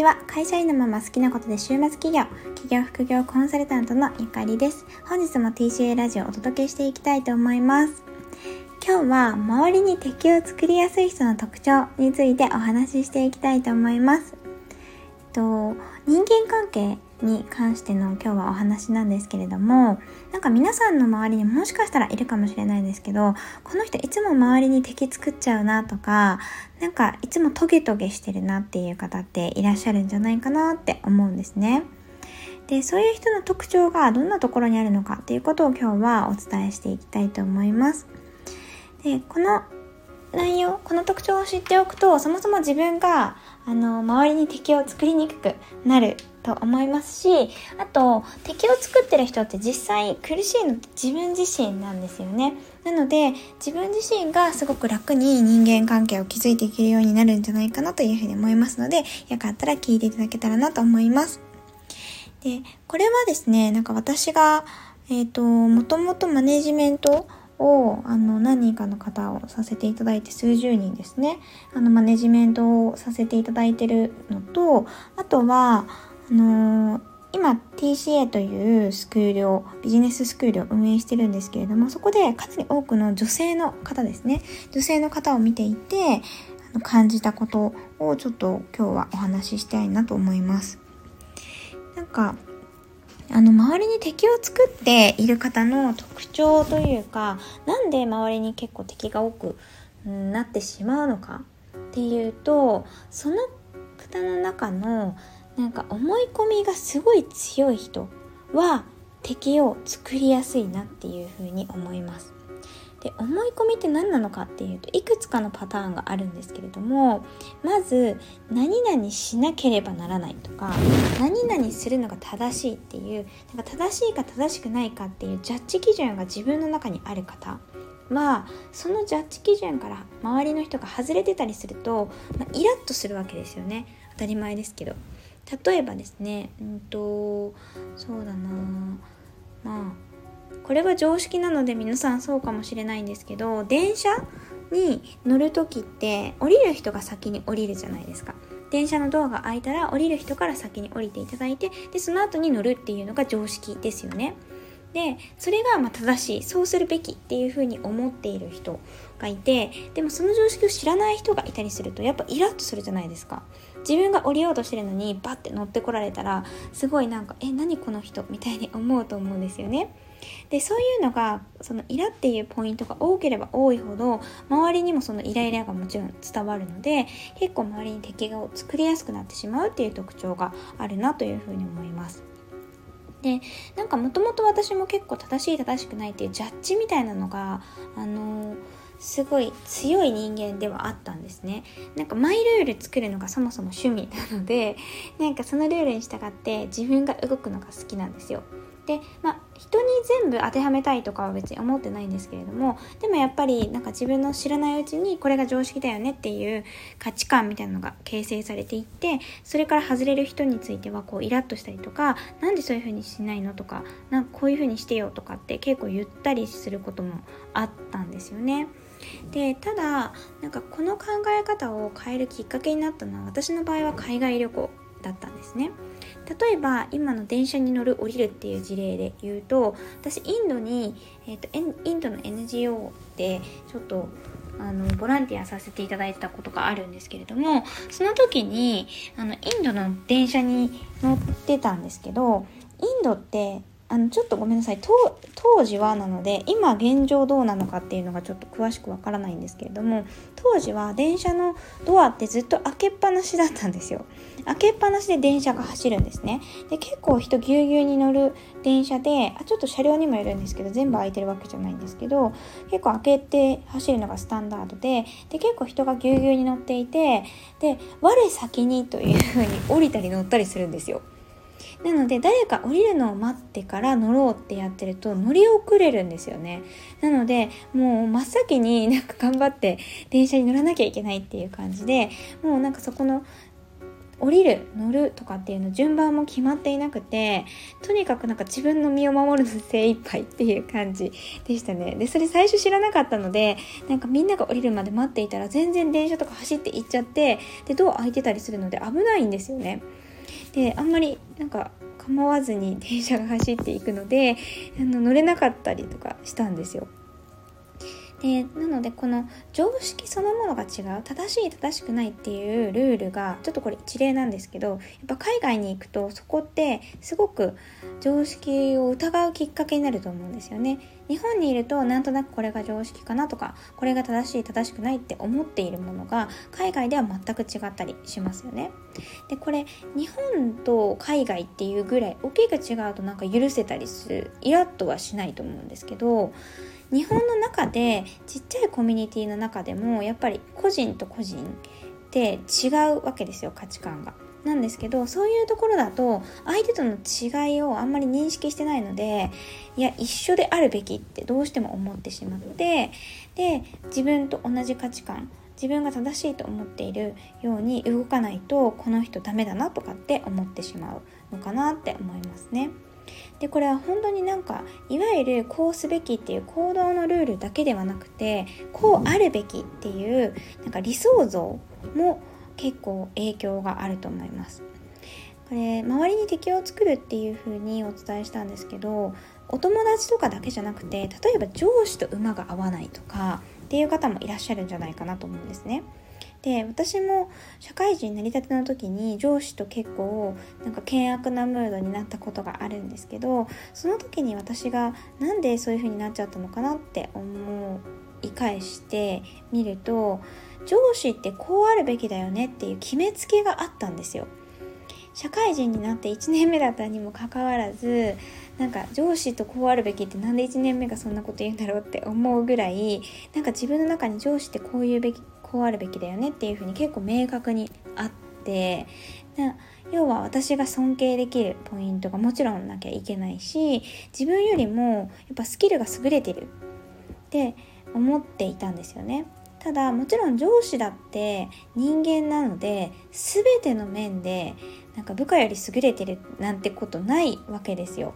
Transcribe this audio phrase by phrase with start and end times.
[0.00, 0.16] ちは。
[0.26, 4.86] 会社員のまま好きなことで週末企業、企業副業コンサルタントのゆかりです。
[5.04, 8.02] 本日も TCA ラジオをお届けしていきたいと思います。
[8.82, 14.34] 今日は周りに敵を作りやすい人の特徴についてお話ししていきたいと思います。
[15.34, 15.74] と
[16.06, 20.00] 人間関係に関しての今日はお話なんですけれども
[20.32, 23.34] なんか皆さんの周りにもしかしたらいるかもしれないですけど
[23.64, 26.38] この人いつも周りに敵作っちゃうなとか
[26.80, 31.84] なんかいつもトゲトゲしてるなっていう方っていらっしゃるんじゃないかなって思うんですね。
[32.66, 38.06] でそういう人の特徴がどんなところにあるのかっていうことを今日はお伝えしていきたいと思います。
[39.02, 39.62] でこの
[40.32, 52.54] 内容この特徴を知っておくとそもそも自分があの周りに敵を作りにくくなると思いますしあと敵を作ってる人って実際苦しいのって自分自身なんですよね。
[52.84, 53.32] なので
[53.64, 61.40] 自分自身がすごく楽に人間関係を築いていけるようになるんじゃないかなというふうに思いますのでよかったら聞いていただけたらなと思います。
[62.42, 64.64] でこれはですねなんか私が
[65.10, 67.28] えっ、ー、ともともとマネジメント
[67.60, 71.38] をあの何人かの方をさせていただいて数十人ですね。
[71.74, 75.86] あのマネジメントをさせていただいてるのとあとは
[76.30, 77.00] あのー、
[77.32, 84.42] 今 TCA というスクールをビジネススクールを運営してるんですけれどもそこでかなり多くの女性の方ですね。
[84.72, 86.22] 女性の方を見ていて
[86.82, 90.78] 感じたことをちょっと今日はお話ししたいなと思います。
[91.94, 92.36] なんか
[93.32, 99.56] あの周りに敵を作っている方の特徴というかなんで周りに結構敵が多く
[100.04, 101.42] なってしまうのか
[101.90, 103.36] っていうとその
[103.98, 105.16] 方の中の
[105.56, 108.08] なんか思い込みがすごい強い人
[108.52, 108.84] は
[109.22, 112.39] 敵を作りやすいなっていうふうに思います。
[113.00, 117.24] で思い込みって何なのかっていうといくつかのパターンがあるんですけれども
[117.62, 118.20] まず
[118.50, 120.72] 何々しなければならないとか
[121.18, 127.58] 何々するのが正しいっていうなんか正しいか正しくないかっていうジャッジ基準が自分の中にある方
[128.10, 133.86] はそのジャッジ基準から周りの人が外れてたりすると、まあ、イラッとするわけですよね。
[134.14, 134.94] 当たり前ですけど。
[135.64, 137.54] 例えばですねうんと
[137.96, 138.48] そうだな
[139.64, 140.09] まあ
[140.62, 144.08] これは常識なので皆さんそうかもしれないんですけど電車
[144.70, 148.34] に乗る時って降りる人が先に降りるじゃないですか。
[148.70, 154.36] 電車のドアが開いたら降りる人から先に降りていただいてでその後に乗るっていうのが常識ですよね。
[154.92, 158.80] でそれがま正しいそうするべきっていうふうに思っている人
[159.18, 163.42] がいてでもその常識を知らない人がいたりするとやっぱイラッとするじゃないですか。
[163.80, 169.94] 自分が降りようとしてるのにバッて乗ってこられたらすごいなんかえ何この人みたいに思うと思うんですよね。
[170.50, 174.20] でそういうのがそのイラっていうポイントが多ければ多いほど
[174.50, 177.06] 周りにもそのイライラがもちろん伝わるので
[177.38, 182.22] 結構周りに敵を作りやすくなってしまうっていう特徴があるなというふうに思います。
[183.22, 183.40] で
[183.76, 187.62] なんかもともと私も結構正しい正しくないっていうジャッジみたいなのが
[187.96, 188.56] あのー
[189.00, 191.64] すごい強い人間ではあったんですね
[191.96, 194.76] なんかマイルール作るのがそもそも趣味なので
[195.18, 198.42] なんかそのルールに従って自分が動くのが好きなんですよ
[198.86, 199.86] でまあ人に
[200.22, 206.64] 全部当てはめたいとかは別に思ってないんですけれどもでもやっぱりなんか自分の知らないうちにこれが常識だよねっていう
[206.98, 217.20] 価値観みたいなのが形成されていってそれから外れる人についてはこうイラッとしたりとか何でそういう風にしないのとかなんかこういう風にしてよとかって結構言ったりすることも
[217.54, 218.66] あったんですよね。
[219.32, 220.12] でただ
[220.42, 221.06] なんかこの考
[221.40, 224.70] え方を変えるきっかけになったのは私の場合は海外旅行
[225.02, 225.70] だったんですね。
[226.40, 230.94] 例えば今の電車に乗る降りるっていう事例で言うと私インドに、
[231.26, 231.48] えーと、
[231.84, 233.40] インドの NGO で
[233.70, 234.08] ちょっと
[234.60, 238.86] あのボランティアさせていただいたことがあるんですけれどもその時に
[239.16, 242.46] あのインドの電車に乗ってたんですけど
[242.78, 244.78] インドってあのちょっとごめんなさい。
[245.34, 250.04] 当時はなので今現状どうなのかっていうのがちょっと詳しくわからないんですけれども
[250.36, 254.04] 当時は電車のドアってずっと開けっぱなしだったんですよ。
[254.44, 256.40] 開けっぱなしで電車が走るんですね。
[256.70, 258.32] で結構人ぎゅうぎゅうに乗る
[258.62, 262.32] 電車であちょっと車両にもよるんですけど全部空いてるわけじゃないんですけど
[262.70, 267.24] 結構開けて走るのがスタンダードでで結構人がぎゅうぎゅうに乗っていて
[267.58, 271.02] で我先にというふうに降りたり乗ったりするんですよ。
[271.84, 276.62] なので誰か降りるのを待ってから乗ろうってやってると乗り遅れるんですよね。
[277.00, 279.78] なのでもう真っ先に なんか頑張って
[280.10, 282.10] 電車に乗らなきゃいけないっていう感じで
[282.42, 283.24] もうなんかそこの
[284.20, 287.46] 降りる乗るとかっていうの順番も決まっていなくて
[287.82, 291.10] とにかくなんか自分の身を守るの精一杯っていう感じ
[291.46, 291.96] でしたね。
[291.98, 293.56] でそれ最初知らなかったので
[293.88, 299.82] なんかみんなが降りるまで待っていたら全然電車とか走って行っちゃってでドア開いてたりするので危ないんですよね。
[300.52, 304.36] であんまりなんか構わずに電車が走っていくので
[304.78, 306.88] あの乗れなかったりとかしたんですよ。
[308.20, 314.78] でなのでこの常識そのものが違う正しい正しくないっていうルールがちょっとこれ一例なんですけどやっ
[315.08, 317.56] ぱ海外に行くとそこってすごく
[318.00, 320.78] 常識を疑うきっかけになると思うんですよね。
[321.08, 328.70] 日本にいるとなんとなくこれが常識かなとかこれが正しい正しくないって思っているものが海外では全く違ったりしますよね。
[329.28, 336.32] でこれ日本と海外っていうぐらい大きく違うとなんか許せたりするイラッとはしないと思うんですけど
[336.92, 341.42] 日本の中でちっちゃいコミュニティの中でもやっぱり個人と個人っ
[342.10, 344.14] て違うわけですよ価値観が。
[344.44, 349.30] なんですけどそういうところだと相手との違いをあんまり認識してないので
[349.76, 352.90] いや一緒であるべきってどうしても思ってしまって
[353.34, 362.70] で自分と同じ価値観自分が正しいと思っているように動かないとこの人ダメだなとかって思ってしまうのかなって思いますね。
[363.40, 371.58] でこれは本当になんかいわゆるこうすべきっていう行動のルールだけではなくてこうあるべきっていうなんか理想像
[371.96, 372.20] も
[372.56, 374.62] 結構影響があると思います。
[375.48, 379.14] これ周りに敵を作るっていう風にお伝えしたんですけど
[379.48, 385.82] お友達とかだけじゃなくて例えば上司と馬が合わないとかっていう方もいらっしゃるんじゃないかなと思うんですね。
[386.42, 390.34] で私も社会人になりたての時に上司と結構
[390.64, 397.80] なんか険悪なムードになったことがあるんですけどその時に私がなんでそういう風になっちゃったのかなって思
[398.22, 399.22] い返して
[399.52, 400.20] みると
[400.66, 404.26] 上司ってこうあるべきだよねっていう決めつけがあったんですよ。
[405.12, 408.14] 社会人になって1年目だったにもかかわらず
[408.58, 413.02] なんか上司とこうあるべきってなんで1年目がそんなこと言うんだろうって思うぐらい
[413.34, 415.20] なんか自分の中に上司ってこういうべき
[415.50, 418.10] こうあるべきだよねっていうふうに結構明確にあっ
[418.44, 418.86] て
[419.92, 423.82] 要は私が尊敬できるポイントがもちろんなきゃいけないし
[424.16, 426.46] 自分よりもやっぱスキルが優れてるっ
[427.30, 427.56] て
[427.94, 429.26] 思っていたんですよね。
[429.58, 434.54] ただもちろん上司だって人間なので全ての面で
[434.96, 438.14] なんか部下より優れてるなんてことないわけですよ。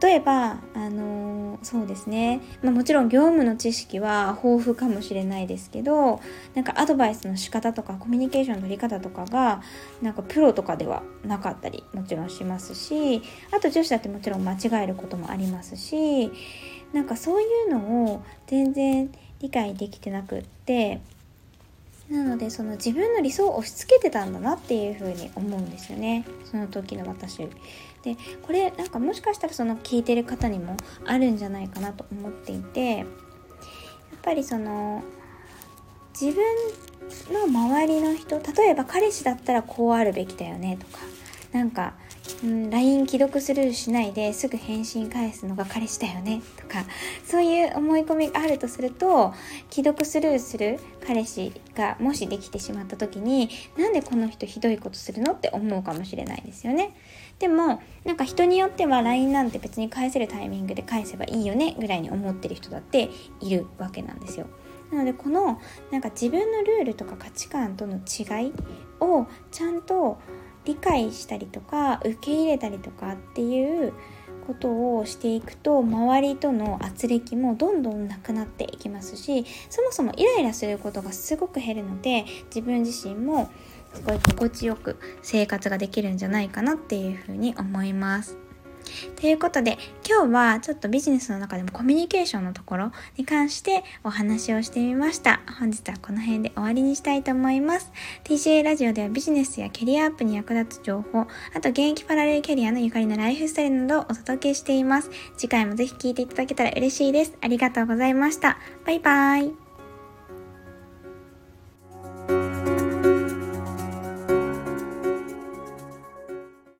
[0.00, 1.28] 例えば、あの、
[1.62, 6.20] そうですね、まあ、もちろん業務の知識は豊富かもしれないですけど
[6.54, 9.62] なんかアドバイスの仕方とかコミュニケーションの取り方とかが
[10.00, 16.30] なんかプロとかではなかったりもちろんしますしあと女子だってもちろん間違えることもありますし
[16.92, 19.10] なんかそういうのを全然
[19.40, 21.00] 理解できてなくって
[22.08, 26.24] なのでその自分の理想を押し付けてたんだなっていうふうに思うんですよね。
[26.50, 27.46] その時の私。
[28.02, 33.06] でこれなんかもしかしたらその聞いてる方にもあるんじゃないかなと思っていてやっ
[34.22, 35.02] ぱりその
[36.20, 36.44] 自分
[37.32, 41.02] の周りの人例えば彼氏だったらこうあるべきだよねとか
[41.52, 41.94] なんか
[42.44, 46.84] うん、LINE 既読スルーしないですぐ返信返すのが彼氏だよねとか
[47.24, 49.34] そういう思い込みがあるとすると
[49.70, 56.94] 既読スルーする彼氏がもしできてしまった時になんでこの人ひどいことするのって思うかもしれないですよね。
[57.38, 63.10] でもなんか人によっては LINE なんて別に返せるタイミングで返せばいいよねぐらいに思ってる人だって
[63.40, 64.46] いるわけなんですよ。
[64.90, 65.60] なのでこの
[65.90, 68.52] なんか自分のルールとか価値観との違い
[69.00, 70.18] をちゃんと
[70.68, 73.94] 理解したりとか受け入れたりとかっていう
[74.46, 83.50] ことをしていくと周りとの圧力もどんどんなくなっていきますしそもそもイライラすることがすごく減るので自分自身も
[83.94, 88.47] すごい心地よく生活ができるんじゃないかなっていうふうに思います。
[89.20, 89.78] ということで、
[90.08, 95.40] 今日はちょっとビジネスの中でもコミュニケーションのところに関してお話をしてみました。
[95.58, 97.90] 本日はこの辺で終わりにしたいと思います。
[98.24, 101.26] TCA ラジオではビジネスやキャリアアップに役立つ情報、あ
[101.60, 105.10] と現役パラレルキャリアのゆかりのライフスタイルなどをお届けしています。
[105.36, 107.32] 次回もぜひ聴いていただけたら嬉しいです。
[107.40, 108.58] ありがとうございました。
[108.86, 109.67] バイバーイ。